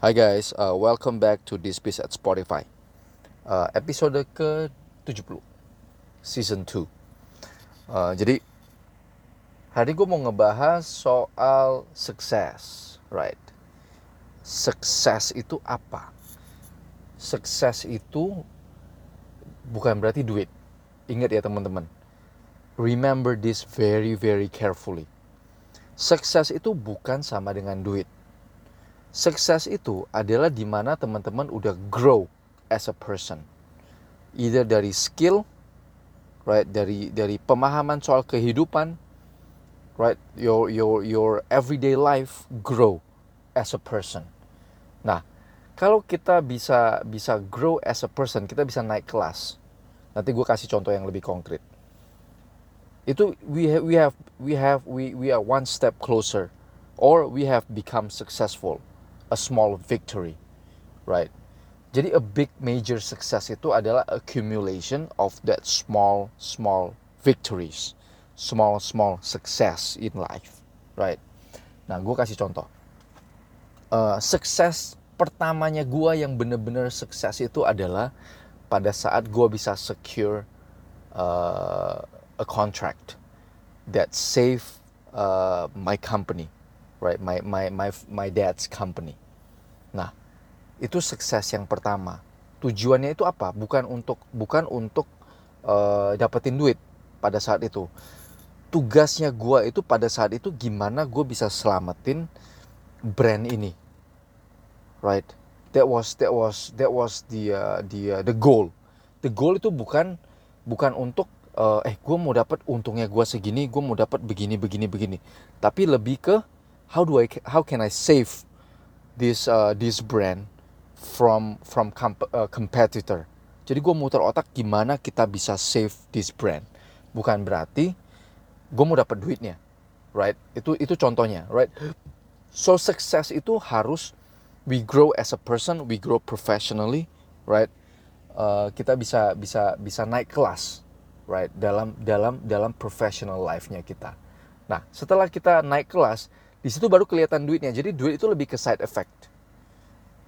Hi 0.00 0.16
guys, 0.16 0.56
uh, 0.56 0.72
welcome 0.72 1.20
back 1.20 1.44
to 1.44 1.60
This 1.60 1.76
Piece 1.76 2.00
at 2.00 2.08
Spotify. 2.08 2.64
Uh, 3.44 3.68
episode 3.76 4.16
ke-70, 4.32 5.44
season 6.24 6.64
2. 6.64 6.88
Uh, 7.84 8.16
jadi, 8.16 8.40
hari 9.76 9.92
gue 9.92 10.08
mau 10.08 10.16
ngebahas 10.16 10.88
soal 10.88 11.84
sukses, 11.92 12.96
right? 13.12 13.36
Sukses 14.40 15.36
itu 15.36 15.60
apa? 15.68 16.08
Sukses 17.20 17.84
itu 17.84 18.40
bukan 19.68 20.00
berarti 20.00 20.24
duit. 20.24 20.48
Ingat 21.12 21.28
ya 21.28 21.44
teman-teman. 21.44 21.84
Remember 22.80 23.36
this 23.36 23.68
very 23.68 24.16
very 24.16 24.48
carefully. 24.48 25.04
Sukses 25.92 26.48
itu 26.48 26.72
bukan 26.72 27.20
sama 27.20 27.52
dengan 27.52 27.84
duit 27.84 28.08
Sukses 29.10 29.66
itu 29.66 30.06
adalah 30.14 30.46
di 30.54 30.62
mana 30.62 30.94
teman-teman 30.94 31.50
udah 31.50 31.74
grow 31.90 32.30
as 32.70 32.86
a 32.86 32.94
person. 32.94 33.42
Either 34.38 34.62
dari 34.62 34.94
skill, 34.94 35.42
right, 36.46 36.62
dari 36.62 37.10
dari 37.10 37.42
pemahaman 37.42 37.98
soal 37.98 38.22
kehidupan, 38.22 38.94
right, 39.98 40.14
your 40.38 40.70
your 40.70 41.02
your 41.02 41.42
everyday 41.50 41.98
life 41.98 42.46
grow 42.62 43.02
as 43.58 43.74
a 43.74 43.82
person. 43.82 44.30
Nah, 45.02 45.26
kalau 45.74 46.06
kita 46.06 46.38
bisa 46.38 47.02
bisa 47.02 47.42
grow 47.50 47.82
as 47.82 48.06
a 48.06 48.10
person, 48.10 48.46
kita 48.46 48.62
bisa 48.62 48.78
naik 48.78 49.10
kelas. 49.10 49.58
Nanti 50.14 50.30
gue 50.30 50.46
kasih 50.46 50.70
contoh 50.70 50.94
yang 50.94 51.02
lebih 51.02 51.26
konkret. 51.26 51.58
Itu 53.10 53.34
we 53.42 53.66
have, 53.74 53.82
we 53.82 53.98
have 53.98 54.14
we 54.38 54.54
have 54.54 54.86
we 54.86 55.18
we 55.18 55.34
are 55.34 55.42
one 55.42 55.66
step 55.66 55.98
closer, 55.98 56.54
or 56.94 57.26
we 57.26 57.50
have 57.50 57.66
become 57.74 58.06
successful 58.06 58.78
a 59.30 59.36
small 59.38 59.78
victory, 59.78 60.36
right? 61.06 61.30
Jadi 61.90 62.14
a 62.14 62.22
big 62.22 62.50
major 62.62 63.02
success 63.02 63.50
itu 63.50 63.74
adalah 63.74 64.06
accumulation 64.06 65.10
of 65.18 65.34
that 65.42 65.66
small 65.66 66.30
small 66.38 66.94
victories, 67.26 67.98
small 68.38 68.78
small 68.78 69.18
success 69.22 69.98
in 69.98 70.14
life, 70.14 70.62
right? 70.94 71.18
Nah, 71.90 71.98
gue 71.98 72.14
kasih 72.14 72.38
contoh. 72.38 72.66
Uh, 73.90 74.22
sukses 74.22 74.94
pertamanya 75.18 75.82
gue 75.82 76.22
yang 76.22 76.38
bener-bener 76.38 76.94
sukses 76.94 77.42
itu 77.42 77.66
adalah 77.66 78.14
pada 78.70 78.94
saat 78.94 79.26
gue 79.26 79.46
bisa 79.50 79.74
secure 79.74 80.46
uh, 81.10 81.98
a 82.38 82.46
contract 82.46 83.18
that 83.90 84.14
save 84.14 84.62
uh, 85.10 85.66
my 85.74 85.98
company 85.98 86.46
right? 87.00 87.18
My 87.18 87.40
my 87.42 87.72
my 87.72 87.88
my 88.06 88.28
dad's 88.28 88.68
company. 88.68 89.16
Nah, 89.90 90.12
itu 90.78 91.00
sukses 91.02 91.44
yang 91.50 91.66
pertama. 91.66 92.20
Tujuannya 92.60 93.16
itu 93.16 93.24
apa? 93.24 93.50
Bukan 93.56 93.88
untuk 93.88 94.20
bukan 94.30 94.68
untuk 94.68 95.08
uh, 95.64 96.12
dapetin 96.14 96.60
duit 96.60 96.76
pada 97.18 97.40
saat 97.40 97.64
itu. 97.64 97.88
Tugasnya 98.70 99.34
gue 99.34 99.66
itu 99.66 99.82
pada 99.82 100.06
saat 100.06 100.30
itu 100.30 100.52
gimana 100.54 101.02
gue 101.02 101.24
bisa 101.26 101.50
selamatin 101.50 102.30
brand 103.02 103.48
ini, 103.50 103.74
right? 105.02 105.26
That 105.74 105.90
was 105.90 106.14
that 106.22 106.30
was 106.30 106.70
that 106.78 106.92
was 106.92 107.26
the 107.26 107.50
uh, 107.50 107.78
the 107.82 108.20
uh, 108.20 108.22
the 108.22 108.36
goal. 108.36 108.70
The 109.24 109.32
goal 109.32 109.58
itu 109.58 109.74
bukan 109.74 110.20
bukan 110.68 110.94
untuk 110.94 111.26
uh, 111.58 111.82
eh 111.82 111.98
gue 111.98 112.16
mau 112.20 112.30
dapat 112.30 112.62
untungnya 112.68 113.10
gue 113.10 113.24
segini, 113.26 113.66
gue 113.66 113.82
mau 113.82 113.98
dapat 113.98 114.22
begini 114.22 114.54
begini 114.54 114.86
begini. 114.86 115.18
Tapi 115.58 115.90
lebih 115.90 116.16
ke 116.22 116.36
how 116.90 117.06
do 117.06 117.22
I 117.22 117.26
how 117.46 117.62
can 117.62 117.78
I 117.78 117.88
save 117.88 118.42
this 119.14 119.46
uh, 119.46 119.74
this 119.78 120.02
brand 120.02 120.50
from 120.98 121.58
from 121.62 121.94
comp 121.94 122.26
uh, 122.34 122.50
competitor. 122.50 123.30
Jadi 123.64 123.78
gue 123.78 123.94
muter 123.94 124.18
otak 124.18 124.50
gimana 124.50 124.98
kita 124.98 125.24
bisa 125.30 125.54
save 125.54 125.94
this 126.10 126.34
brand. 126.34 126.66
Bukan 127.14 127.46
berarti 127.46 127.94
gue 128.70 128.84
mau 128.84 128.98
dapat 128.98 129.22
duitnya, 129.22 129.54
right? 130.10 130.34
Itu 130.52 130.74
itu 130.78 130.98
contohnya, 130.98 131.46
right? 131.46 131.70
So 132.50 132.74
success 132.74 133.30
itu 133.30 133.62
harus 133.62 134.10
we 134.66 134.82
grow 134.82 135.14
as 135.14 135.30
a 135.30 135.38
person, 135.38 135.86
we 135.86 136.02
grow 136.02 136.18
professionally, 136.18 137.06
right? 137.46 137.70
Uh, 138.34 138.74
kita 138.74 138.98
bisa 138.98 139.38
bisa 139.38 139.78
bisa 139.78 140.02
naik 140.02 140.30
kelas, 140.30 140.82
right? 141.30 141.50
Dalam 141.54 141.94
dalam 142.02 142.42
dalam 142.42 142.74
professional 142.74 143.38
life-nya 143.38 143.86
kita. 143.86 144.18
Nah, 144.66 144.86
setelah 144.90 145.26
kita 145.26 145.66
naik 145.66 145.90
kelas, 145.90 146.30
di 146.60 146.68
situ 146.68 146.86
baru 146.92 147.08
kelihatan 147.08 147.48
duitnya. 147.48 147.72
Jadi 147.72 147.96
duit 147.96 148.20
itu 148.20 148.28
lebih 148.28 148.52
ke 148.52 148.56
side 148.60 148.84
effect. 148.84 149.28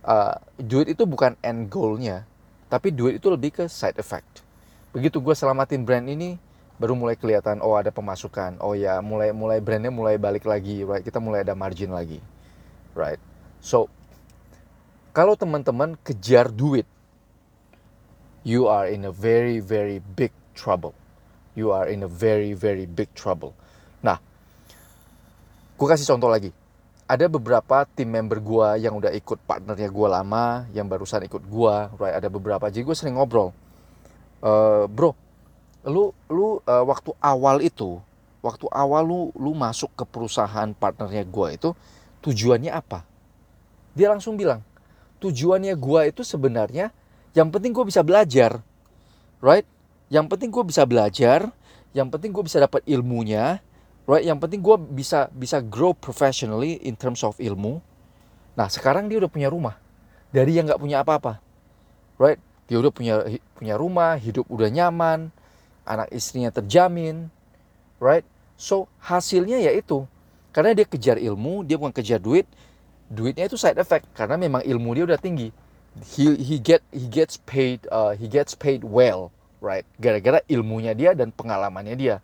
Uh, 0.03 0.35
duit 0.59 0.91
itu 0.91 1.07
bukan 1.07 1.39
end 1.45 1.71
goalnya, 1.71 2.27
tapi 2.67 2.91
duit 2.91 3.23
itu 3.23 3.31
lebih 3.31 3.55
ke 3.55 3.65
side 3.71 4.01
effect. 4.01 4.43
Begitu 4.91 5.23
gue 5.23 5.33
selamatin 5.37 5.87
brand 5.87 6.05
ini, 6.09 6.37
baru 6.83 6.99
mulai 6.99 7.15
kelihatan 7.15 7.63
oh 7.63 7.79
ada 7.79 7.95
pemasukan. 7.95 8.59
Oh 8.59 8.75
ya 8.75 8.99
mulai 8.99 9.31
mulai 9.31 9.63
brandnya 9.63 9.95
mulai 9.95 10.19
balik 10.19 10.49
lagi, 10.49 10.83
right? 10.83 11.07
Kita 11.07 11.23
mulai 11.23 11.47
ada 11.47 11.55
margin 11.55 11.95
lagi, 11.95 12.19
right? 12.99 13.23
So 13.63 13.87
kalau 15.15 15.39
teman-teman 15.39 15.95
kejar 16.03 16.51
duit, 16.51 16.89
you 18.43 18.67
are 18.67 18.91
in 18.91 19.07
a 19.07 19.15
very 19.15 19.63
very 19.63 20.03
big 20.19 20.35
trouble. 20.59 20.97
You 21.55 21.71
are 21.71 21.87
in 21.87 22.03
a 22.03 22.11
very 22.11 22.57
very 22.57 22.91
big 22.91 23.13
trouble. 23.15 23.55
Gue 25.83 25.91
kasih 25.91 26.15
contoh 26.15 26.31
lagi. 26.31 26.55
Ada 27.11 27.27
beberapa 27.27 27.83
tim 27.91 28.07
member 28.07 28.39
gue 28.39 28.87
yang 28.87 28.95
udah 28.95 29.11
ikut 29.19 29.43
partnernya 29.43 29.91
gue 29.91 30.07
lama 30.07 30.63
yang 30.71 30.87
barusan 30.87 31.27
ikut 31.27 31.43
gue 31.43 31.75
right? 31.99 32.23
Ada 32.23 32.31
beberapa. 32.31 32.71
Jadi 32.71 32.87
gue 32.87 32.95
sering 32.95 33.19
ngobrol. 33.19 33.51
Uh, 34.39 34.87
bro 34.87 35.11
lu 35.83 36.15
lu 36.31 36.63
uh, 36.63 36.87
waktu 36.87 37.11
awal 37.19 37.59
itu 37.59 37.99
waktu 38.47 38.71
awal 38.71 39.03
lu 39.03 39.21
lu 39.35 39.59
masuk 39.59 39.91
ke 39.99 40.07
perusahaan 40.07 40.71
partnernya 40.71 41.27
gue 41.27 41.49
itu 41.51 41.75
tujuannya 42.31 42.71
apa? 42.71 43.03
Dia 43.99 44.15
langsung 44.15 44.39
bilang 44.39 44.63
tujuannya 45.19 45.75
gue 45.75 46.01
itu 46.15 46.23
sebenarnya 46.23 46.95
yang 47.35 47.51
penting 47.51 47.75
gue 47.75 47.83
bisa 47.91 48.07
belajar. 48.07 48.63
Right? 49.43 49.67
Yang 50.15 50.31
penting 50.31 50.55
gue 50.55 50.63
bisa 50.63 50.87
belajar 50.87 51.51
yang 51.91 52.07
penting 52.07 52.31
gue 52.31 52.47
bisa 52.47 52.63
dapat 52.63 52.87
ilmunya 52.87 53.59
right? 54.07 54.25
Yang 54.27 54.39
penting 54.47 54.61
gue 54.63 54.77
bisa 54.79 55.31
bisa 55.33 55.63
grow 55.63 55.95
professionally 55.95 56.79
in 56.83 56.99
terms 56.99 57.23
of 57.23 57.39
ilmu. 57.39 57.79
Nah 58.59 58.69
sekarang 58.69 59.07
dia 59.07 59.23
udah 59.23 59.31
punya 59.31 59.49
rumah. 59.49 59.79
Dari 60.33 60.57
yang 60.57 60.69
nggak 60.69 60.81
punya 60.81 61.05
apa-apa. 61.05 61.39
Right? 62.17 62.41
Dia 62.67 62.81
udah 62.81 62.93
punya 62.93 63.15
punya 63.57 63.75
rumah 63.77 64.17
hidup 64.17 64.49
udah 64.49 64.69
nyaman 64.73 65.31
anak 65.87 66.09
istrinya 66.11 66.51
terjamin. 66.51 67.29
Right? 68.03 68.27
So 68.59 68.91
hasilnya 69.03 69.63
yaitu 69.63 70.07
karena 70.53 70.77
dia 70.77 70.85
kejar 70.85 71.17
ilmu 71.17 71.65
dia 71.65 71.81
bukan 71.81 71.97
kejar 71.97 72.21
duit 72.21 72.45
duitnya 73.13 73.47
itu 73.47 73.61
side 73.61 73.79
effect. 73.79 74.09
Karena 74.17 74.41
memang 74.41 74.65
ilmu 74.65 74.97
dia 74.97 75.05
udah 75.05 75.21
tinggi. 75.21 75.53
He 76.17 76.33
he 76.41 76.57
get 76.57 76.81
he 76.89 77.05
gets 77.05 77.37
paid 77.37 77.85
uh, 77.93 78.17
he 78.17 78.25
gets 78.25 78.57
paid 78.57 78.81
well. 78.81 79.29
Right? 79.63 79.87
Gara-gara 80.01 80.43
ilmunya 80.51 80.97
dia 80.97 81.15
dan 81.15 81.31
pengalamannya 81.31 81.95
dia. 81.95 82.17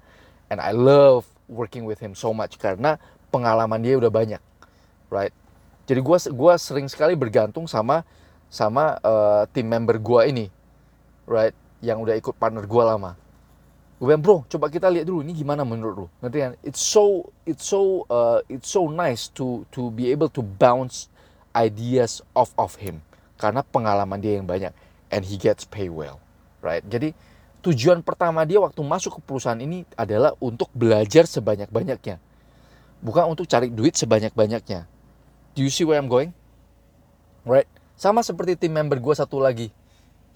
And 0.49 0.59
I 0.59 0.73
love 0.73 1.29
working 1.49 1.89
with 1.89 1.99
him 1.99 2.13
so 2.13 2.31
much 2.37 2.61
karena 2.61 3.01
pengalaman 3.33 3.81
dia 3.81 3.97
udah 3.97 4.13
banyak, 4.13 4.41
right? 5.09 5.33
Jadi 5.89 6.05
gue 6.05 6.19
gua 6.37 6.61
sering 6.61 6.85
sekali 6.87 7.17
bergantung 7.17 7.65
sama 7.65 8.05
sama 8.53 9.01
uh, 9.01 9.49
tim 9.51 9.65
member 9.65 9.97
gue 9.97 10.21
ini, 10.29 10.47
right? 11.25 11.57
Yang 11.81 11.99
udah 12.05 12.15
ikut 12.21 12.35
partner 12.37 12.65
gue 12.69 12.85
lama. 12.85 13.13
Gue 13.99 14.15
bilang 14.15 14.23
bro, 14.23 14.37
coba 14.47 14.71
kita 14.71 14.87
lihat 14.87 15.11
dulu 15.11 15.27
ini 15.27 15.35
gimana 15.35 15.67
menurut 15.67 15.95
lu. 16.05 16.07
Nanti 16.23 16.39
kan, 16.39 16.53
it's 16.63 16.79
so 16.79 17.35
it's 17.49 17.67
so 17.67 18.07
uh, 18.13 18.45
it's 18.47 18.71
so 18.71 18.87
nice 18.87 19.27
to 19.33 19.67
to 19.75 19.91
be 19.91 20.13
able 20.13 20.31
to 20.31 20.45
bounce 20.45 21.11
ideas 21.57 22.23
off 22.37 22.55
of 22.55 22.79
him 22.79 23.03
karena 23.41 23.67
pengalaman 23.67 24.23
dia 24.23 24.39
yang 24.39 24.47
banyak 24.47 24.71
and 25.11 25.27
he 25.27 25.35
gets 25.35 25.65
pay 25.67 25.91
well, 25.91 26.21
right? 26.63 26.85
Jadi 26.87 27.17
tujuan 27.63 28.01
pertama 28.05 28.47
dia 28.47 28.63
waktu 28.63 28.79
masuk 28.81 29.19
ke 29.19 29.21
perusahaan 29.25 29.59
ini 29.59 29.83
adalah 29.99 30.35
untuk 30.39 30.71
belajar 30.75 31.27
sebanyak-banyaknya. 31.27 32.23
Bukan 32.99 33.25
untuk 33.31 33.47
cari 33.47 33.71
duit 33.71 33.95
sebanyak-banyaknya. 33.95 34.87
Do 35.55 35.61
you 35.63 35.71
see 35.71 35.87
where 35.87 35.99
I'm 35.99 36.11
going? 36.11 36.35
Right? 37.43 37.67
Sama 37.99 38.23
seperti 38.23 38.55
tim 38.55 38.75
member 38.75 38.99
gue 39.03 39.15
satu 39.15 39.43
lagi. 39.43 39.75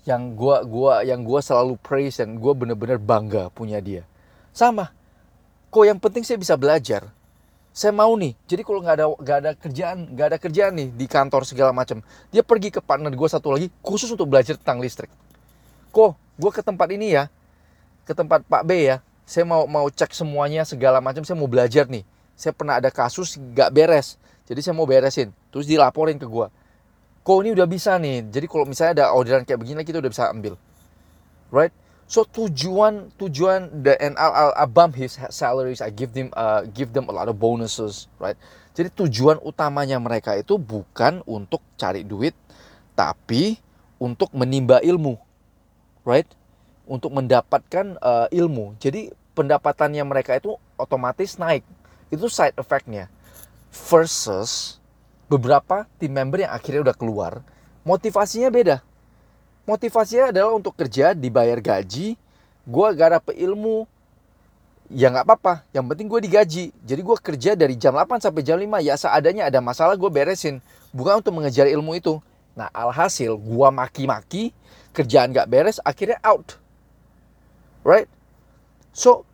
Yang 0.02 0.34
gue 0.34 0.56
gua, 0.66 1.06
yang 1.06 1.22
gua 1.22 1.38
selalu 1.38 1.78
praise 1.78 2.18
dan 2.18 2.34
gue 2.34 2.52
bener-bener 2.58 2.98
bangga 2.98 3.54
punya 3.54 3.78
dia. 3.78 4.02
Sama. 4.50 4.90
Kok 5.70 5.84
yang 5.86 5.98
penting 6.02 6.26
saya 6.26 6.42
bisa 6.42 6.58
belajar. 6.58 7.06
Saya 7.70 7.94
mau 7.94 8.12
nih. 8.18 8.34
Jadi 8.50 8.62
kalau 8.66 8.82
nggak 8.82 8.96
ada 8.98 9.06
nggak 9.08 9.38
ada 9.38 9.50
kerjaan 9.56 9.98
nggak 10.12 10.26
ada 10.26 10.38
kerjaan 10.42 10.72
nih 10.74 10.88
di 10.92 11.06
kantor 11.06 11.46
segala 11.46 11.70
macam, 11.72 12.02
dia 12.34 12.42
pergi 12.44 12.68
ke 12.74 12.82
partner 12.84 13.14
gue 13.14 13.28
satu 13.30 13.54
lagi 13.54 13.70
khusus 13.80 14.10
untuk 14.10 14.26
belajar 14.26 14.58
tentang 14.58 14.82
listrik. 14.82 15.08
Kok 15.94 16.31
gue 16.42 16.50
ke 16.50 16.62
tempat 16.66 16.90
ini 16.90 17.14
ya, 17.14 17.30
ke 18.02 18.10
tempat 18.10 18.42
Pak 18.42 18.66
B 18.66 18.90
ya, 18.90 18.98
saya 19.22 19.46
mau 19.46 19.62
mau 19.70 19.86
cek 19.86 20.10
semuanya 20.10 20.66
segala 20.66 20.98
macam, 20.98 21.22
saya 21.22 21.38
mau 21.38 21.46
belajar 21.46 21.86
nih. 21.86 22.02
Saya 22.34 22.50
pernah 22.50 22.82
ada 22.82 22.90
kasus 22.90 23.38
gak 23.54 23.70
beres, 23.70 24.18
jadi 24.50 24.58
saya 24.58 24.74
mau 24.74 24.82
beresin. 24.82 25.30
Terus 25.54 25.70
dilaporin 25.70 26.18
ke 26.18 26.26
gue. 26.26 26.48
kok 27.22 27.38
ini 27.38 27.54
udah 27.54 27.70
bisa 27.70 27.94
nih? 28.02 28.26
Jadi 28.34 28.50
kalau 28.50 28.66
misalnya 28.66 28.92
ada 28.98 29.06
orderan 29.14 29.46
kayak 29.46 29.62
begini 29.62 29.86
kita 29.86 30.02
udah 30.02 30.10
bisa 30.10 30.26
ambil. 30.26 30.58
Right? 31.54 31.70
So 32.10 32.26
tujuan 32.26 33.14
tujuan 33.14 33.86
the 33.86 33.94
and 34.02 34.18
I'll, 34.18 34.52
I'll, 34.52 34.68
bump 34.68 34.98
his 34.98 35.16
salaries. 35.30 35.78
I 35.78 35.94
give 35.94 36.12
them 36.12 36.34
uh, 36.34 36.66
give 36.68 36.90
them 36.92 37.06
a 37.08 37.14
lot 37.14 37.30
of 37.30 37.38
bonuses 37.38 38.10
right? 38.18 38.36
Jadi 38.74 38.92
tujuan 38.92 39.40
utamanya 39.40 39.96
mereka 40.02 40.36
itu 40.36 40.58
bukan 40.58 41.22
untuk 41.24 41.62
cari 41.78 42.04
duit 42.04 42.36
tapi 42.92 43.56
untuk 43.96 44.28
menimba 44.36 44.82
ilmu 44.84 45.16
right 46.06 46.28
untuk 46.86 47.14
mendapatkan 47.14 47.96
uh, 48.02 48.26
ilmu 48.30 48.74
jadi 48.82 49.12
pendapatannya 49.32 50.02
mereka 50.04 50.36
itu 50.36 50.58
otomatis 50.76 51.38
naik 51.40 51.62
itu 52.12 52.28
side 52.28 52.56
effectnya 52.60 53.08
versus 53.72 54.82
beberapa 55.32 55.88
tim 55.96 56.12
member 56.12 56.44
yang 56.44 56.52
akhirnya 56.52 56.92
udah 56.92 56.96
keluar, 56.96 57.40
motivasinya 57.88 58.52
beda. 58.52 58.84
Motivasinya 59.64 60.28
adalah 60.28 60.52
untuk 60.52 60.76
kerja, 60.76 61.16
dibayar 61.16 61.56
gaji, 61.56 62.20
gue 62.68 62.86
gak 62.92 63.10
dapet 63.16 63.34
ilmu, 63.40 63.88
ya 64.92 65.08
nggak 65.08 65.24
apa-apa, 65.24 65.64
yang 65.72 65.88
penting 65.88 66.10
gue 66.10 66.20
digaji. 66.20 66.64
Jadi 66.84 67.00
gue 67.00 67.16
kerja 67.16 67.56
dari 67.56 67.78
jam 67.80 67.96
8 67.96 68.20
sampai 68.20 68.42
jam 68.44 68.60
5, 68.60 68.84
ya 68.84 68.94
seadanya 68.98 69.48
ada 69.48 69.64
masalah 69.64 69.96
gue 69.96 70.10
beresin. 70.12 70.60
Bukan 70.92 71.24
untuk 71.24 71.32
mengejar 71.32 71.64
ilmu 71.70 71.96
itu. 71.96 72.20
Nah 72.58 72.68
alhasil 72.70 73.36
gue 73.36 73.68
maki-maki, 73.72 74.52
kerjaan 74.92 75.32
gak 75.32 75.48
beres, 75.48 75.80
akhirnya 75.82 76.20
out. 76.24 76.60
Right? 77.82 78.06
So, 78.92 79.24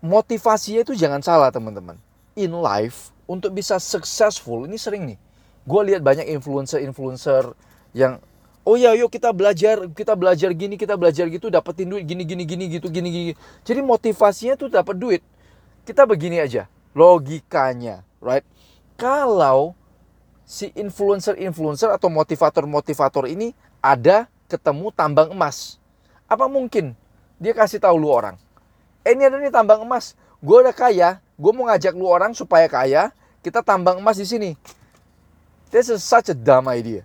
motivasinya 0.00 0.86
itu 0.86 0.94
jangan 0.94 1.20
salah 1.20 1.50
teman-teman. 1.50 1.98
In 2.38 2.54
life, 2.56 3.10
untuk 3.26 3.52
bisa 3.52 3.76
successful 3.82 4.64
ini 4.64 4.78
sering 4.78 5.02
nih 5.10 5.18
gue 5.66 5.80
lihat 5.92 6.00
banyak 6.00 6.30
influencer-influencer 6.30 7.50
yang 7.90 8.22
oh 8.62 8.78
ya 8.78 8.94
yuk 8.94 9.10
kita 9.10 9.34
belajar 9.34 9.90
kita 9.90 10.14
belajar 10.14 10.54
gini 10.54 10.78
kita 10.78 10.94
belajar 10.94 11.26
gitu 11.26 11.50
dapetin 11.50 11.90
duit 11.90 12.06
gini 12.06 12.22
gini 12.22 12.46
gini 12.46 12.64
gitu 12.70 12.86
gini 12.86 13.10
gini 13.10 13.32
jadi 13.66 13.82
motivasinya 13.82 14.54
tuh 14.54 14.70
dapat 14.70 14.94
duit 14.94 15.22
kita 15.82 16.06
begini 16.06 16.38
aja 16.38 16.70
logikanya 16.94 18.06
right 18.22 18.46
kalau 18.94 19.74
si 20.46 20.70
influencer-influencer 20.78 21.90
atau 21.90 22.06
motivator-motivator 22.06 23.26
ini 23.26 23.52
ada 23.82 24.30
ketemu 24.46 24.94
tambang 24.94 25.34
emas 25.34 25.82
apa 26.30 26.46
mungkin 26.46 26.94
dia 27.42 27.52
kasih 27.52 27.82
tahu 27.82 27.98
lu 27.98 28.08
orang 28.14 28.38
eh 29.02 29.12
ini 29.12 29.26
ada 29.26 29.42
nih 29.42 29.50
tambang 29.50 29.82
emas 29.82 30.14
gue 30.38 30.56
udah 30.62 30.70
kaya 30.70 31.18
gue 31.36 31.52
mau 31.52 31.68
ngajak 31.68 31.92
lu 31.92 32.08
orang 32.08 32.32
supaya 32.32 32.64
kaya, 32.66 33.12
kita 33.44 33.60
tambang 33.60 34.00
emas 34.00 34.16
di 34.16 34.26
sini. 34.26 34.50
This 35.68 35.92
is 35.92 36.00
such 36.00 36.32
a 36.32 36.36
dumb 36.36 36.66
idea. 36.72 37.04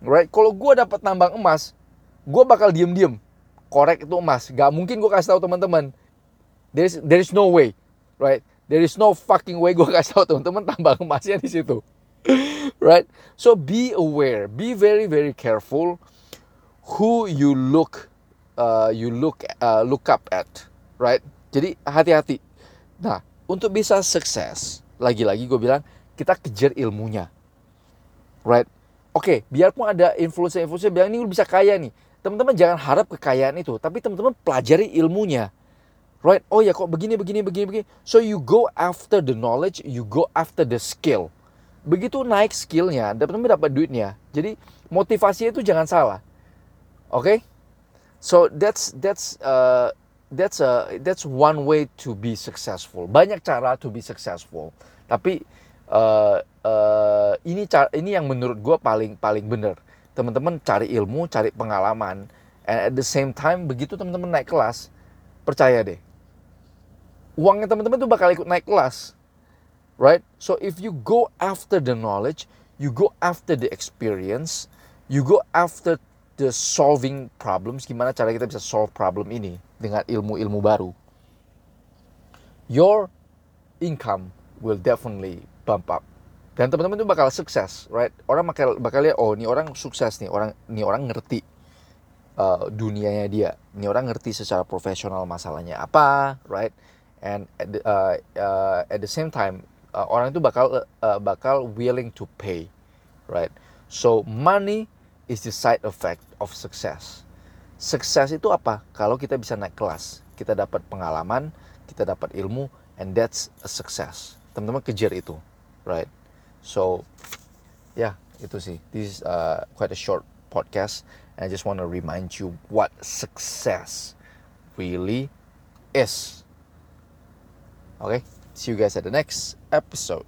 Right? 0.00 0.28
Kalau 0.28 0.52
gue 0.52 0.72
dapat 0.76 1.00
tambang 1.00 1.32
emas, 1.32 1.72
gue 2.24 2.44
bakal 2.44 2.68
diem-diem. 2.72 3.16
Korek 3.72 4.04
itu 4.04 4.16
emas. 4.16 4.52
Gak 4.52 4.70
mungkin 4.72 5.00
gue 5.00 5.10
kasih 5.10 5.36
tahu 5.36 5.40
teman-teman. 5.40 5.94
There 6.76 6.86
is, 6.86 7.00
there 7.00 7.22
is 7.22 7.32
no 7.32 7.48
way. 7.48 7.72
Right? 8.20 8.44
There 8.68 8.84
is 8.84 8.94
no 9.00 9.16
fucking 9.16 9.56
way 9.56 9.72
gue 9.72 9.88
kasih 9.96 10.20
tahu 10.20 10.24
teman-teman 10.28 10.62
tambang 10.68 10.98
emasnya 11.00 11.40
di 11.40 11.48
situ. 11.48 11.80
right? 12.80 13.06
So 13.36 13.56
be 13.56 13.92
aware. 13.92 14.48
Be 14.48 14.74
very 14.74 15.06
very 15.06 15.32
careful 15.32 16.00
who 16.96 17.24
you 17.30 17.54
look 17.54 18.10
uh, 18.60 18.90
you 18.92 19.08
look 19.08 19.44
uh, 19.60 19.82
look 19.82 20.08
up 20.12 20.24
at. 20.28 20.48
Right? 21.00 21.24
Jadi 21.50 21.80
hati-hati. 21.82 22.38
Nah, 23.00 23.24
untuk 23.48 23.72
bisa 23.72 23.98
sukses, 24.04 24.84
lagi-lagi 25.00 25.48
gue 25.48 25.56
bilang 25.56 25.80
kita 26.14 26.36
kejar 26.36 26.76
ilmunya. 26.76 27.32
Right? 28.44 28.68
Oke, 29.10 29.24
okay, 29.24 29.38
biarpun 29.50 29.90
ada 29.90 30.14
influencer-influencer 30.14 30.92
bilang 30.92 31.10
ini 31.10 31.26
bisa 31.26 31.42
kaya 31.42 31.74
nih. 31.80 31.90
Teman-teman 32.20 32.52
jangan 32.52 32.76
harap 32.76 33.08
kekayaan 33.08 33.56
itu, 33.58 33.80
tapi 33.80 34.04
teman-teman 34.04 34.36
pelajari 34.44 34.92
ilmunya. 35.00 35.48
Right? 36.20 36.44
Oh 36.52 36.60
ya 36.60 36.76
kok 36.76 36.86
begini 36.92 37.16
begini 37.16 37.40
begini 37.40 37.64
begini. 37.64 37.84
So 38.04 38.20
you 38.20 38.44
go 38.44 38.68
after 38.76 39.24
the 39.24 39.32
knowledge, 39.32 39.80
you 39.88 40.04
go 40.04 40.28
after 40.36 40.68
the 40.68 40.76
skill. 40.76 41.32
Begitu 41.80 42.20
naik 42.20 42.52
skillnya, 42.52 43.16
teman-teman 43.16 43.56
dapat 43.56 43.70
duitnya. 43.72 44.18
Jadi 44.36 44.56
motivasinya 44.92 45.50
itu 45.54 45.64
jangan 45.64 45.88
salah. 45.88 46.20
Oke? 47.08 47.24
Okay? 47.24 47.38
So 48.20 48.52
that's 48.52 48.92
that's 49.00 49.40
uh, 49.40 49.96
that's 50.28 50.60
a 50.60 51.00
that's 51.00 51.24
one 51.24 51.64
way 51.64 51.88
to 52.04 52.12
be 52.12 52.36
successful. 52.36 53.08
Banyak 53.08 53.40
cara 53.40 53.80
to 53.80 53.88
be 53.88 54.04
successful. 54.04 54.76
Tapi 55.08 55.40
uh, 55.88 56.44
uh, 56.44 57.32
ini 57.48 57.64
cara, 57.64 57.88
ini 57.96 58.12
yang 58.12 58.28
menurut 58.28 58.60
gue 58.60 58.76
paling 58.76 59.16
paling 59.16 59.48
benar. 59.48 59.80
Teman-teman 60.12 60.60
cari 60.60 60.92
ilmu, 60.92 61.32
cari 61.32 61.48
pengalaman, 61.48 62.28
and 62.68 62.78
at 62.78 62.92
the 62.92 63.04
same 63.04 63.32
time 63.32 63.64
begitu 63.64 63.96
teman-teman 63.96 64.28
naik 64.28 64.52
kelas, 64.52 64.92
percaya 65.48 65.80
deh, 65.80 65.96
uangnya 67.40 67.70
teman-teman 67.70 67.96
tuh 67.96 68.10
bakal 68.10 68.28
ikut 68.28 68.44
naik 68.44 68.68
kelas, 68.68 69.16
right? 70.00 70.24
So 70.40 70.56
if 70.64 70.80
you 70.80 70.96
go 71.04 71.28
after 71.38 71.78
the 71.78 71.92
knowledge, 71.92 72.48
you 72.80 72.88
go 72.88 73.12
after 73.20 73.52
the 73.54 73.68
experience, 73.68 74.66
you 75.12 75.20
go 75.20 75.44
after 75.52 76.00
the 76.40 76.48
solving 76.48 77.28
problems, 77.36 77.84
gimana 77.84 78.16
cara 78.16 78.32
kita 78.32 78.48
bisa 78.48 78.64
solve 78.64 78.88
problem 78.96 79.28
ini 79.28 79.60
dengan 79.76 80.00
ilmu-ilmu 80.08 80.58
baru, 80.64 80.90
your 82.72 83.12
income 83.84 84.32
will 84.64 84.80
definitely 84.80 85.44
bump 85.68 85.92
up. 85.92 86.00
Dan 86.56 86.72
teman-teman 86.72 86.96
itu 86.96 87.08
bakal 87.08 87.28
sukses, 87.28 87.84
right? 87.92 88.12
Orang 88.24 88.48
bakal 88.48 88.80
bakal 88.80 89.04
lihat, 89.04 89.20
oh 89.20 89.36
ini 89.36 89.44
orang 89.44 89.76
sukses 89.76 90.16
nih, 90.24 90.32
orang 90.32 90.56
ini 90.72 90.80
orang 90.80 91.08
ngerti 91.12 91.44
uh, 92.40 92.72
dunianya 92.72 93.26
dia, 93.28 93.50
ini 93.76 93.84
orang 93.84 94.08
ngerti 94.08 94.32
secara 94.32 94.64
profesional 94.64 95.28
masalahnya 95.28 95.76
apa, 95.76 96.40
right? 96.48 96.72
And 97.20 97.52
at 97.60 97.68
the, 97.68 97.80
uh, 97.84 98.16
uh, 98.40 98.80
at 98.88 99.04
the 99.04 99.08
same 99.08 99.28
time, 99.28 99.68
uh, 99.94 100.06
orang 100.08 100.30
itu 100.30 100.40
bakal 100.42 100.82
uh, 100.82 101.18
bakal 101.20 101.66
willing 101.66 102.10
to 102.14 102.26
pay, 102.38 102.66
right? 103.26 103.50
So 103.90 104.22
money 104.26 104.86
is 105.30 105.42
the 105.42 105.54
side 105.54 105.82
effect 105.82 106.22
of 106.42 106.54
success. 106.54 107.22
Sukses 107.80 108.34
itu 108.34 108.52
apa? 108.52 108.84
Kalau 108.92 109.16
kita 109.16 109.40
bisa 109.40 109.56
naik 109.56 109.72
kelas, 109.72 110.20
kita 110.36 110.52
dapat 110.52 110.84
pengalaman, 110.90 111.48
kita 111.88 112.04
dapat 112.04 112.34
ilmu, 112.36 112.68
and 113.00 113.16
that's 113.16 113.48
a 113.64 113.70
success. 113.70 114.36
Teman-teman 114.52 114.84
kejar 114.84 115.10
itu, 115.16 115.38
right? 115.88 116.10
So, 116.60 117.08
ya 117.96 118.12
yeah, 118.12 118.14
itu 118.44 118.60
sih. 118.60 118.76
This 118.92 119.04
is 119.06 119.16
uh, 119.24 119.64
quite 119.74 119.90
a 119.90 119.98
short 119.98 120.28
podcast, 120.52 121.08
and 121.38 121.46
I 121.46 121.48
just 121.48 121.64
want 121.64 121.80
to 121.80 121.88
remind 121.88 122.36
you 122.36 122.52
what 122.68 122.92
success 123.00 124.12
really 124.76 125.32
is. 125.96 126.44
Okay, 128.00 128.20
see 128.54 128.70
you 128.70 128.76
guys 128.76 128.96
at 128.96 129.04
the 129.04 129.10
next 129.10 129.56
episode. 129.72 130.24